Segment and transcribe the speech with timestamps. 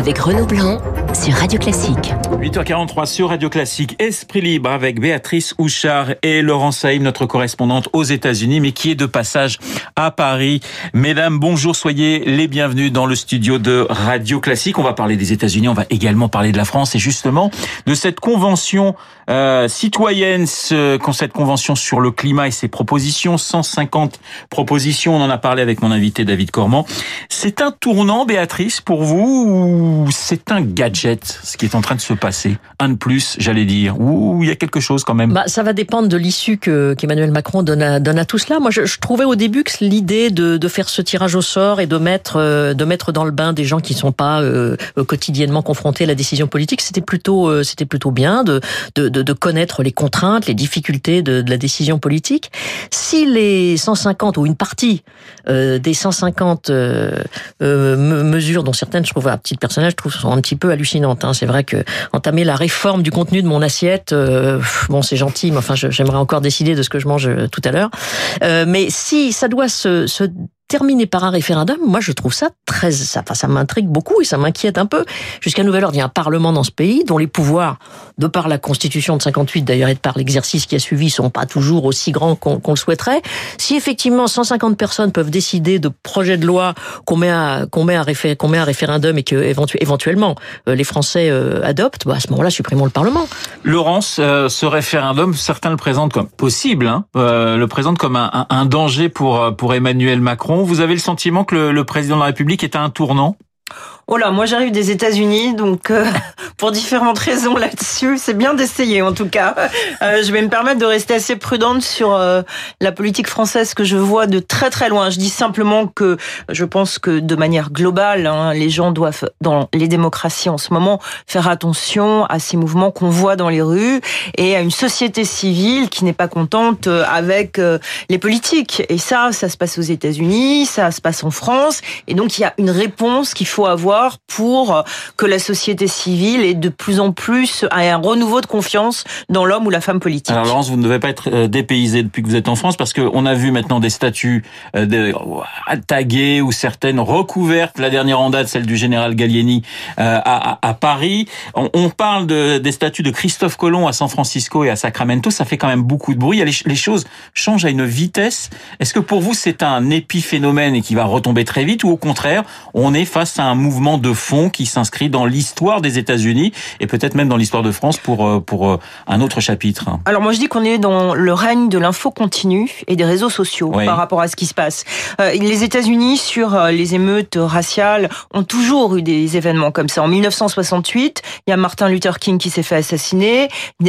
[0.00, 0.78] avec Renaud Blanc
[1.14, 2.12] sur Radio Classique.
[2.40, 3.96] 8h43 sur Radio Classique.
[3.98, 8.94] Esprit libre avec Béatrice Houchard et Laurent Saïm, notre correspondante aux États-Unis, mais qui est
[8.94, 9.58] de passage
[9.96, 10.60] à Paris.
[10.94, 14.78] Mesdames, bonjour, soyez les bienvenus dans le studio de Radio Classique.
[14.78, 17.50] On va parler des États-Unis, on va également parler de la France et justement
[17.86, 18.94] de cette convention
[19.28, 24.20] euh, citoyenne, ce, cette convention sur le climat et ses propositions, 150
[24.50, 25.16] propositions.
[25.16, 26.86] On en a parlé avec mon invité David Cormand.
[27.28, 31.94] C'est un tournant, Béatrice, pour vous ou c'est un gadget, ce qui est en train
[31.94, 35.14] de se passer Un de plus, j'allais dire, ou il y a quelque chose quand
[35.14, 38.38] même bah, Ça va dépendre de l'issue que qu'Emmanuel Macron donne à, donne à tout
[38.38, 38.60] cela.
[38.60, 41.86] Moi, je, trouvais au début que l'idée de, de faire ce tirage au sort et
[41.86, 44.76] de mettre, euh, de mettre dans le bain des gens qui sont pas euh,
[45.06, 48.60] quotidiennement confrontés à la décision politique, c'était plutôt, euh, c'était plutôt bien de,
[48.96, 52.50] de, connaître les contraintes, les difficultés de, la décision politique.
[52.90, 55.02] Si les 150 ou une partie
[55.48, 56.70] des 150
[57.60, 60.89] mesures, dont certaines, je trouve, à petit personnage, trouve, sont un petit peu hallucinantes.
[60.94, 61.32] Hein.
[61.34, 65.50] C'est vrai que entamer la réforme du contenu de mon assiette, euh, bon, c'est gentil,
[65.50, 67.90] mais enfin, j'aimerais encore décider de ce que je mange euh, tout à l'heure.
[68.42, 70.24] Euh, mais si ça doit se, se
[70.70, 74.38] terminé par un référendum, moi je trouve ça très, ça, ça m'intrigue beaucoup et ça
[74.38, 75.04] m'inquiète un peu.
[75.40, 77.80] Jusqu'à nouvel ordre, il y a un parlement dans ce pays dont les pouvoirs,
[78.18, 81.28] de par la Constitution de 58 d'ailleurs et de par l'exercice qui a suivi, sont
[81.28, 83.20] pas toujours aussi grands qu'on le souhaiterait.
[83.58, 87.96] Si effectivement 150 personnes peuvent décider de projets de loi qu'on met à qu'on met
[87.96, 89.34] à référendum et que
[89.80, 90.36] éventuellement
[90.68, 93.26] euh, les Français euh, adoptent, bah à ce moment-là, supprimons le Parlement.
[93.64, 98.64] Laurence, euh, ce référendum, certains le présentent comme possible, hein, le présentent comme un, un
[98.66, 102.64] danger pour pour Emmanuel Macron vous avez le sentiment que le, président de la République
[102.64, 103.36] est à un tournant?
[104.06, 106.04] Oh là, moi j'arrive des États-Unis, donc euh,
[106.60, 109.54] pour différentes raisons là-dessus, c'est bien d'essayer en tout cas.
[110.02, 112.42] Euh, je vais me permettre de rester assez prudente sur euh,
[112.82, 115.08] la politique française que je vois de très très loin.
[115.08, 116.18] Je dis simplement que
[116.50, 120.74] je pense que de manière globale, hein, les gens doivent, dans les démocraties en ce
[120.74, 124.02] moment, faire attention à ces mouvements qu'on voit dans les rues
[124.36, 127.58] et à une société civile qui n'est pas contente avec
[128.10, 128.82] les politiques.
[128.90, 132.42] Et ça, ça se passe aux États-Unis, ça se passe en France, et donc il
[132.42, 134.84] y a une réponse qu'il faut avoir pour
[135.16, 139.66] que la société civile ait de plus en plus un renouveau de confiance dans l'homme
[139.66, 140.30] ou la femme politique.
[140.30, 142.76] Alors Laurence, vous ne devez pas être euh, dépaysé depuis que vous êtes en France
[142.76, 144.44] parce qu'on a vu maintenant des statues
[144.76, 145.12] euh,
[145.86, 147.78] taguées ou certaines recouvertes.
[147.78, 149.62] La dernière en date, celle du général Gallieni
[149.98, 151.26] euh, à, à, Paris.
[151.54, 155.30] On, parle de, des statues de Christophe Colomb à San Francisco et à Sacramento.
[155.30, 156.44] Ça fait quand même beaucoup de bruit.
[156.44, 158.50] Les, les choses changent à une vitesse.
[158.78, 161.96] Est-ce que pour vous c'est un épiphénomène et qui va retomber très vite ou au
[161.96, 162.44] contraire
[162.74, 166.39] on est face à un mouvement de fond qui s'inscrit dans l'histoire des États-Unis
[166.80, 169.86] et peut-être même dans l'histoire de France pour euh, pour euh, un autre chapitre.
[170.04, 173.30] Alors moi je dis qu'on est dans le règne de l'info continue et des réseaux
[173.30, 174.84] sociaux par rapport à ce qui se passe.
[175.20, 180.02] Euh, les États-Unis sur les émeutes raciales ont toujours eu des événements comme ça.
[180.02, 183.48] En 1968, il y a Martin Luther King qui s'est fait assassiner.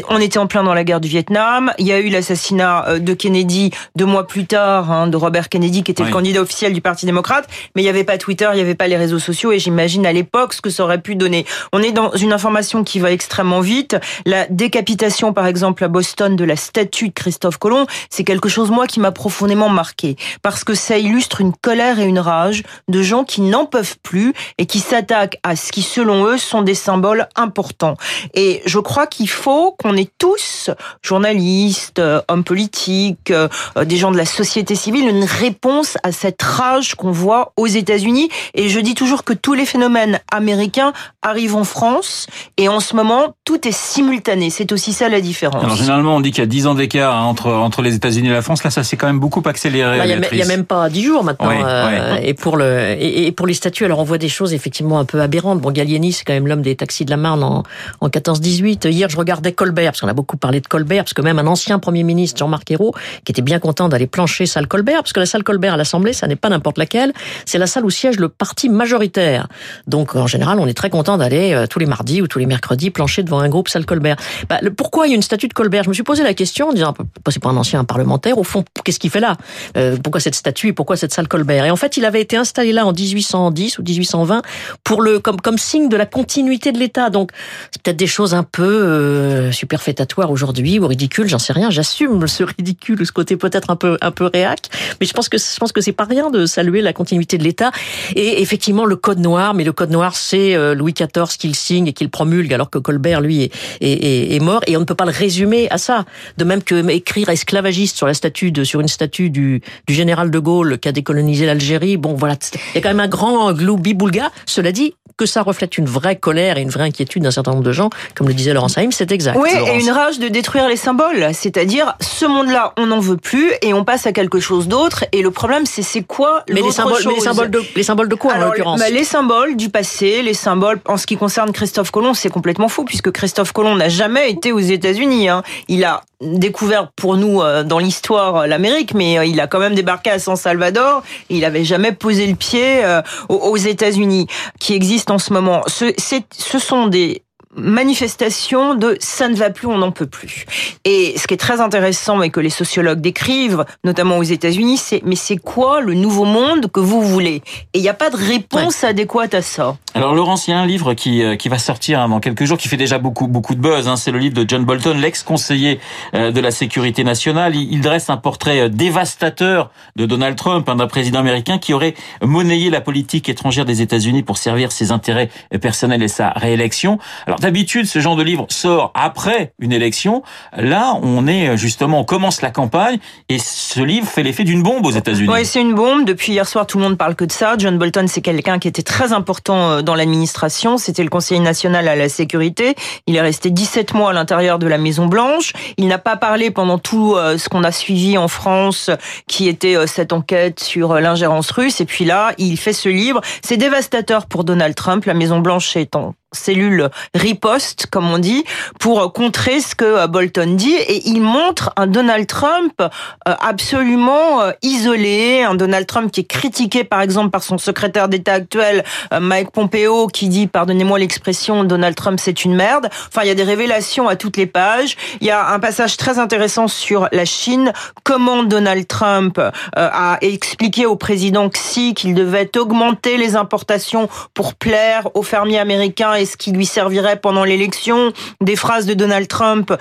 [0.09, 1.72] On était en plein dans la guerre du Vietnam.
[1.78, 5.84] Il y a eu l'assassinat de Kennedy deux mois plus tard, hein, de Robert Kennedy
[5.84, 7.47] qui était le candidat officiel du Parti démocrate.
[7.75, 9.81] Mais il n'y avait pas Twitter, il n'y avait pas les réseaux sociaux et j'imagine
[9.81, 11.45] imagine à l'époque ce que ça aurait pu donner.
[11.73, 13.96] On est dans une information qui va extrêmement vite.
[14.25, 18.72] La décapitation, par exemple, à Boston de la statue de Christophe Colomb, c'est quelque chose,
[18.72, 20.16] moi, qui m'a profondément marqué.
[20.41, 24.34] Parce que ça illustre une colère et une rage de gens qui n'en peuvent plus
[24.57, 27.96] et qui s'attaquent à ce qui, selon eux, sont des symboles importants.
[28.34, 30.72] Et je crois qu'il faut qu'on ait tous,
[31.03, 33.47] journalistes, hommes politiques, euh,
[33.85, 38.29] des gens de la société civile, une réponse à cette rage qu'on voit aux États-Unis.
[38.56, 42.28] Et je dis toujours que tous les phénomène américain arrive en France
[42.58, 44.50] et en ce moment, tout est simultané.
[44.50, 45.64] C'est aussi ça la différence.
[45.64, 48.30] Alors généralement, on dit qu'il y a 10 ans d'écart hein, entre, entre les États-Unis
[48.30, 48.64] et la France.
[48.64, 49.97] Là, ça s'est quand même beaucoup accéléré.
[49.97, 51.52] Bah, il n'y a, même pas 10 jours maintenant.
[51.52, 55.06] Euh, et, pour le, et, pour les statuts, alors on voit des choses effectivement un
[55.06, 55.59] peu aberrantes.
[55.59, 57.64] Bon, Gallieni, c'est quand même l'homme des taxis de la Marne en,
[58.00, 58.90] en 14-18.
[58.90, 61.47] Hier, je regardais Colbert, parce qu'on a beaucoup parlé de Colbert, parce que même un
[61.47, 62.94] ancien Premier ministre, Jean-Marc Ayrault,
[63.25, 66.14] qui était bien content d'aller plancher salle Colbert, parce que la salle Colbert à l'Assemblée,
[66.14, 67.14] ça n'est pas n'importe laquelle,
[67.46, 69.47] c'est la salle où siège le parti majoritaire.
[69.88, 72.47] Donc en général, on est très content d'aller euh, tous les mardis ou tous les
[72.47, 74.17] mercredis plancher devant un groupe salle Colbert.
[74.49, 75.84] Bah, pourquoi il y a une statue de Colbert?
[75.84, 76.93] Je me suis posé la question en disant,
[77.29, 79.37] c'est pas un ancien parlementaire, au fond, qu'est-ce qu'il fait là?
[79.78, 81.66] Euh, Pourquoi cette statue et pourquoi cette salle Colbert?
[81.66, 84.41] Et en fait, il avait été installé là en 1810 ou 1820
[84.84, 87.09] pour le comme comme signe de la continuité de l'État.
[87.09, 87.31] Donc,
[87.72, 91.69] c'est peut-être des choses un peu euh, superfétatoires aujourd'hui ou ridicules, j'en sais rien.
[91.69, 94.69] J'assume ce ridicule, ce côté peut-être un peu un peu réac,
[94.99, 97.43] mais je pense que je pense que c'est pas rien de saluer la continuité de
[97.43, 97.72] l'État
[98.16, 101.87] et effectivement le code noir, mais le code noir c'est euh, Louis XIV qu'il signe
[101.87, 104.62] et qu'il promulgue, alors que Colbert, lui, est, est, est, mort.
[104.66, 106.06] Et on ne peut pas le résumer à ça.
[106.38, 110.32] De même que écrire esclavagiste sur la statue de, sur une statue du, du général
[110.32, 111.98] de Gaulle qui a décolonisé l'Algérie.
[111.98, 112.38] Bon, voilà.
[112.53, 114.32] Il y a quand même un grand gloubi-boulga.
[114.48, 117.63] Cela dit, que ça reflète une vraie colère et une vraie inquiétude d'un certain nombre
[117.63, 119.37] de gens, comme le disait Laurent Saïm, c'est exact.
[119.40, 121.29] Oui, et une rage de détruire les symboles.
[121.34, 125.05] C'est-à-dire, ce monde-là, on n'en veut plus et on passe à quelque chose d'autre.
[125.11, 128.09] Et le problème, c'est c'est quoi mais les symboles, mais les symboles de les symboles
[128.09, 131.52] de quoi en l'occurrence bah, Les symboles du passé, les symboles en ce qui concerne
[131.52, 135.29] Christophe Colomb, c'est complètement fou puisque Christophe Colomb n'a jamais été aux États-Unis.
[135.29, 135.43] Hein.
[135.67, 139.59] Il a découvert pour nous euh, dans l'histoire euh, l'Amérique, mais euh, il a quand
[139.59, 141.03] même débarqué à San Salvador.
[141.29, 142.81] Et il avait jamais posé le pied
[143.29, 144.28] aux États-Unis,
[144.59, 144.73] qui
[145.09, 145.62] en ce moment.
[145.68, 147.24] Ce sont des
[147.56, 150.46] manifestation de ça ne va plus, on n'en peut plus.
[150.86, 155.02] Et ce qui est très intéressant et que les sociologues décrivent, notamment aux États-Unis, c'est
[155.03, 157.42] mais c'est quoi le nouveau monde que vous voulez?
[157.74, 159.78] Et il n'y a pas de réponse adéquate à ça.
[159.94, 162.46] Alors Laurence, il y a un livre qui, euh, qui va sortir hein, dans quelques
[162.46, 163.88] jours, qui fait déjà beaucoup beaucoup de buzz.
[163.88, 163.98] Hein.
[163.98, 165.80] C'est le livre de John Bolton, l'ex-conseiller
[166.14, 167.56] euh, de la sécurité nationale.
[167.56, 172.70] Il, dresse un portrait euh, dévastateur de Donald Trump, un président américain qui aurait monnayé
[172.70, 175.30] la politique étrangère des États-Unis pour servir ses intérêts
[175.62, 177.00] personnels et sa réélection.
[177.28, 180.23] Alors d'habitude, ce genre de livre sort après une élection.
[180.55, 182.99] Là, on est justement, on commence la campagne
[183.29, 185.29] et ce livre fait l'effet d'une bombe aux États-Unis.
[185.32, 186.05] Oui, c'est une bombe.
[186.05, 187.55] Depuis hier soir, tout le monde parle que de ça.
[187.58, 190.78] John Bolton, c'est quelqu'un qui était très important dans l'administration.
[190.78, 192.76] C'était le conseiller national à la sécurité.
[193.08, 195.53] Il est resté 17 mois à l'intérieur de la Maison Blanche.
[195.78, 198.90] Il n'a pas parlé pendant tout euh, ce qu'on a suivi en France,
[199.28, 201.82] qui était euh, cette enquête sur euh, l'ingérence russe.
[201.82, 203.22] Et puis là, il fait ce livre.
[203.43, 205.05] C'est dévastateur pour Donald Trump.
[205.05, 208.43] La Maison Blanche est en cellule riposte, comme on dit,
[208.79, 210.73] pour contrer ce que euh, Bolton dit.
[210.73, 212.87] Et il montre un Donald Trump euh,
[213.23, 218.33] absolument euh, isolé, un Donald Trump qui est critiqué, par exemple, par son secrétaire d'État
[218.33, 218.83] actuel,
[219.19, 222.89] Mike Pompeo, qui dit, pardonnez-moi l'expression, Donald Trump, c'est une merde.
[223.07, 224.95] Enfin, il y a des révélations à toutes les pages.
[225.19, 227.73] Il y a un passage très intéressant sur la Chine,
[228.03, 229.39] comment Donald Trump
[229.75, 236.13] a expliqué au président Xi qu'il devait augmenter les importations pour plaire aux fermiers américains
[236.22, 239.73] est ce qui lui servirait pendant l'élection, des phrases de Donald Trump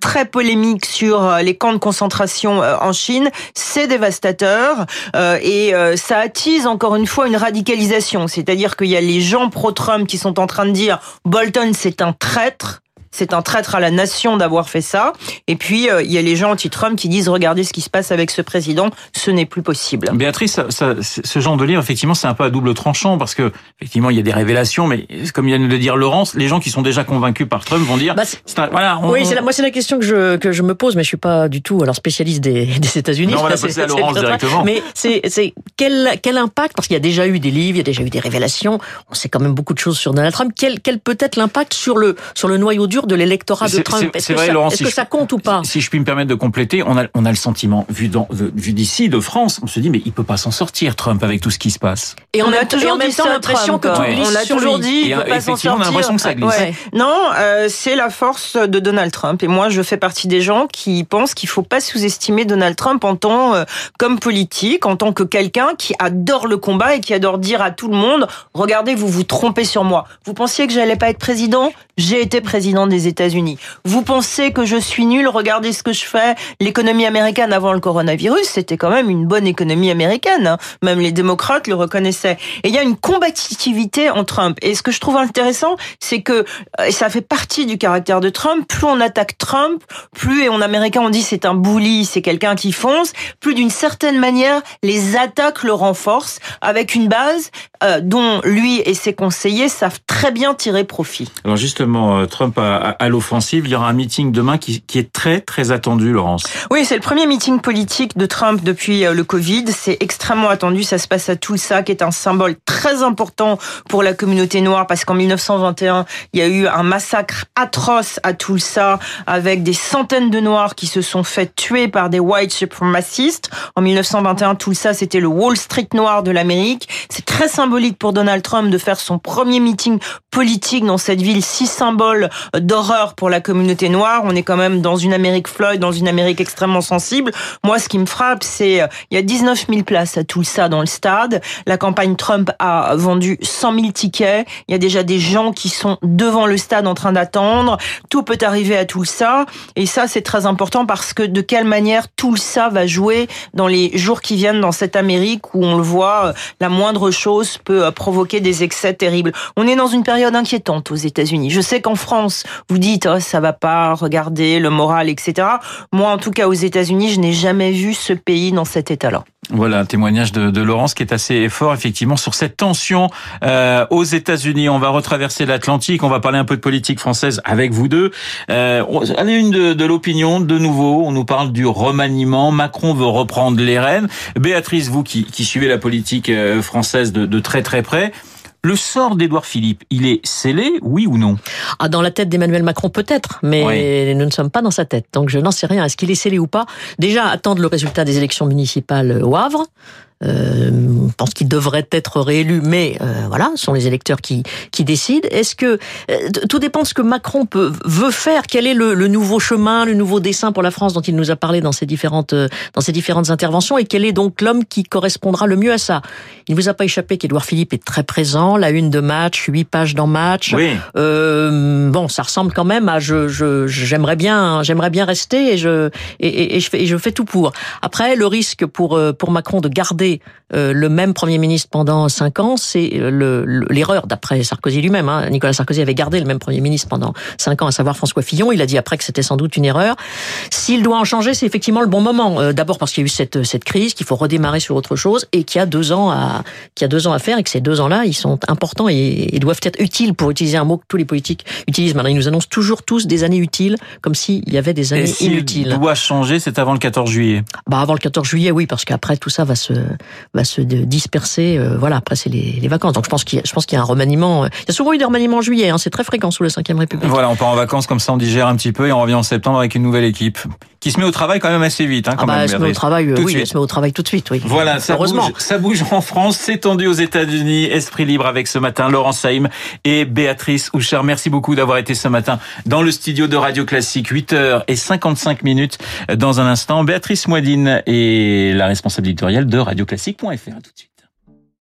[0.00, 4.84] très polémiques sur euh, les camps de concentration euh, en Chine, c'est dévastateur
[5.14, 9.48] euh, et ça attise encore une fois une radicalisation, c'est-à-dire qu'il y a les gens
[9.48, 13.80] pro-Trump qui sont en train de dire Bolton c'est un traître c'est un traître à
[13.80, 15.12] la nation d'avoir fait ça.
[15.46, 17.90] Et puis, euh, il y a les gens anti-Trump qui disent, regardez ce qui se
[17.90, 20.10] passe avec ce président, ce n'est plus possible.
[20.14, 23.52] Béatrice, ça, ce genre de livre, effectivement, c'est un peu à double tranchant parce que,
[23.80, 26.58] effectivement, il y a des révélations, mais comme vient de le dire Laurence, les gens
[26.58, 28.24] qui sont déjà convaincus par Trump vont dire, bah,
[28.70, 28.98] voilà.
[29.04, 31.16] oui, c'est moi, c'est la question que je, que je me pose, mais je suis
[31.16, 33.34] pas du tout, alors spécialiste des, des États-Unis.
[33.36, 34.64] on va à Laurence directement.
[34.64, 37.78] Mais c'est, c'est quel, quel impact, parce qu'il y a déjà eu des livres, il
[37.78, 38.78] y a déjà eu des révélations,
[39.10, 40.52] on sait quand même beaucoup de choses sur Donald Trump.
[40.56, 44.14] Quel, quel peut être l'impact sur le, sur le noyau dur de l'électorat de Trump.
[44.14, 44.32] Est-ce
[44.82, 47.24] que, ça, compte ou pas Si je puis me permettre de compléter, on a, on
[47.24, 48.10] a le sentiment, vu,
[48.54, 51.40] vu d'ici, de France, on se dit, mais il peut pas s'en sortir, Trump, avec
[51.40, 52.16] tout ce qui se passe.
[52.32, 55.56] Et on, a toujours l'impression que tout On a toujours dit, il peut pas s'en
[55.56, 55.74] sortir.
[55.76, 56.76] on a l'impression que ça glisse.
[56.92, 59.42] Non, euh, c'est la force de Donald Trump.
[59.42, 63.04] Et moi, je fais partie des gens qui pensent qu'il faut pas sous-estimer Donald Trump
[63.04, 63.64] en tant euh,
[63.98, 67.70] comme politique, en tant que quelqu'un qui adore le combat et qui adore dire à
[67.70, 70.06] tout le monde, regardez, vous vous trompez sur moi.
[70.24, 71.72] Vous pensiez que j'allais pas être président?
[71.98, 73.58] J'ai été président des États-Unis.
[73.84, 76.34] Vous pensez que je suis nul Regardez ce que je fais.
[76.60, 80.46] L'économie américaine avant le coronavirus, c'était quand même une bonne économie américaine.
[80.46, 80.58] Hein.
[80.82, 82.36] Même les démocrates le reconnaissaient.
[82.62, 84.58] Et il y a une combativité en Trump.
[84.62, 86.44] Et ce que je trouve intéressant, c'est que
[86.86, 88.66] et ça fait partie du caractère de Trump.
[88.68, 89.82] Plus on attaque Trump,
[90.14, 93.12] plus et en américain on dit c'est un bully, c'est quelqu'un qui fonce.
[93.40, 97.50] Plus d'une certaine manière, les attaques le renforcent avec une base
[97.82, 101.30] euh, dont lui et ses conseillers savent très bien tirer profit.
[101.44, 103.66] Alors justement, euh, Trump a, a offensive.
[103.66, 106.44] Il y aura un meeting demain qui, est très très attendu, Laurence.
[106.70, 109.64] Oui, c'est le premier meeting politique de Trump depuis euh, le Covid.
[109.68, 110.82] C'est extrêmement attendu.
[110.82, 113.58] Ça se passe à Tulsa, qui est un symbole très important
[113.88, 118.32] pour la communauté noire, parce qu'en 1921, il y a eu un massacre atroce à
[118.34, 123.50] Tulsa, avec des centaines de Noirs qui se sont fait tuer par des white supremacistes.
[123.76, 126.88] En 1921, Tulsa, c'était le Wall Street noir de l'Amérique.
[127.08, 129.98] C'est très symbolique pour Donald Trump de faire son premier meeting
[130.30, 132.30] politique dans cette ville si symbole
[132.72, 134.22] d'horreur pour la communauté noire.
[134.24, 137.30] On est quand même dans une Amérique Floyd, dans une Amérique extrêmement sensible.
[137.62, 140.42] Moi, ce qui me frappe, c'est euh, il y a 19 000 places à tout
[140.42, 141.42] ça dans le stade.
[141.66, 144.46] La campagne Trump a vendu 100 000 tickets.
[144.68, 147.76] Il y a déjà des gens qui sont devant le stade en train d'attendre.
[148.08, 149.44] Tout peut arriver à tout ça.
[149.76, 153.66] Et ça, c'est très important parce que de quelle manière tout ça va jouer dans
[153.66, 157.58] les jours qui viennent dans cette Amérique où on le voit, euh, la moindre chose
[157.58, 159.32] peut euh, provoquer des excès terribles.
[159.58, 161.50] On est dans une période inquiétante aux États-Unis.
[161.50, 165.48] Je sais qu'en France, vous dites ça va pas, regardez le moral, etc.
[165.92, 169.24] Moi, en tout cas, aux États-Unis, je n'ai jamais vu ce pays dans cet état-là.
[169.50, 173.10] Voilà un témoignage de, de, Laurence qui est assez fort effectivement sur cette tension
[173.42, 174.68] euh, aux États-Unis.
[174.68, 178.12] On va retraverser l'Atlantique, on va parler un peu de politique française avec vous deux.
[178.50, 178.84] Euh,
[179.18, 181.02] allez une de, de l'opinion de nouveau.
[181.04, 182.52] On nous parle du remaniement.
[182.52, 184.08] Macron veut reprendre les rênes.
[184.38, 188.12] Béatrice, vous qui, qui suivez la politique euh, française de, de très très près.
[188.64, 191.36] Le sort d'Édouard Philippe, il est scellé, oui ou non?
[191.80, 195.06] Ah, Dans la tête d'Emmanuel Macron peut-être, mais nous ne sommes pas dans sa tête.
[195.12, 195.84] Donc je n'en sais rien.
[195.84, 196.66] Est-ce qu'il est scellé ou pas?
[197.00, 199.66] Déjà, attendre le résultat des élections municipales au Havre.
[200.24, 200.70] Euh,
[201.22, 205.28] pense qu'il devrait être réélu, mais euh, voilà, ce sont les électeurs qui, qui décident.
[205.30, 205.78] Est-ce que
[206.10, 209.38] euh, tout dépend de ce que Macron peut, veut faire Quel est le, le, nouveau
[209.38, 212.32] chemin, le nouveau dessin pour la France dont il nous a parlé dans ses différentes
[212.32, 213.78] euh, dans ses différentes interventions?
[213.78, 216.02] Et quel est donc l'homme qui correspondra le mieux à ça?
[216.48, 219.46] Il ne vous a pas échappé qu'Édouard Philippe est très présent, la une de match,
[219.48, 220.54] huit pages dans match.
[220.54, 220.70] Oui.
[220.96, 223.28] Euh, bon, ça ressemble quand même à je
[223.68, 227.12] j'aimerais bien j'aimerais bien rester et je et, et, et, je fais et je fais
[227.12, 227.52] tout pour.
[227.80, 230.11] Après, le risque pour pour Macron de garder
[230.54, 235.08] euh, le même Premier ministre pendant cinq ans, c'est euh, l'erreur d'après Sarkozy lui-même.
[235.08, 235.30] Hein.
[235.30, 238.52] Nicolas Sarkozy avait gardé le même Premier ministre pendant cinq ans, à savoir François Fillon.
[238.52, 239.96] Il a dit après que c'était sans doute une erreur.
[240.50, 242.40] S'il doit en changer, c'est effectivement le bon moment.
[242.40, 244.96] Euh, d'abord parce qu'il y a eu cette, cette crise, qu'il faut redémarrer sur autre
[244.96, 246.42] chose et qu'il y a deux ans à
[246.74, 248.88] qu'il y a deux ans à faire et que ces deux ans-là, ils sont importants
[248.88, 251.94] et, et, doivent être utiles pour utiliser un mot que tous les politiques utilisent.
[251.94, 255.10] Maintenant, ils nous annoncent toujours tous des années utiles, comme s'il y avait des années
[255.20, 255.76] et inutiles.
[255.78, 257.42] doit changer, c'est avant le 14 juillet.
[257.68, 259.72] Bah avant le 14 juillet, oui, parce qu'après tout ça va se
[260.34, 261.56] va se disperser.
[261.58, 262.92] Euh, voilà, après c'est les, les, vacances.
[262.92, 264.44] Donc je pense qu'il y, y a un remaniement.
[264.44, 265.70] Euh, il y a souvent eu des remaniements en juillet.
[265.70, 267.08] Hein, c'est très fréquent sous la Ve République.
[267.08, 269.14] Voilà, on part en vacances comme ça, on digère un petit peu et on revient
[269.14, 270.38] en septembre avec une nouvelle équipe
[270.82, 272.08] qui se met au travail quand même assez vite.
[272.08, 273.92] Hein, quand ah bah, même, se met au travail, euh, oui, se met au travail
[273.92, 274.30] tout de suite.
[274.30, 274.42] Oui.
[274.44, 275.28] Voilà, ça Heureusement.
[275.28, 277.66] bouge, ça bouge en France, c'est tendu aux États-Unis.
[277.66, 279.48] Esprit libre avec ce matin Laurent Saïm
[279.84, 281.04] et Béatrice Houchard.
[281.04, 284.12] Merci beaucoup d'avoir été ce matin dans le studio de Radio Classique.
[284.12, 285.78] 8h et 55 minutes
[286.14, 286.82] dans un instant.
[286.82, 290.26] Béatrice Moidine est la responsable éditoriale de radioclassique.fr.
[290.28, 290.91] À tout de suite.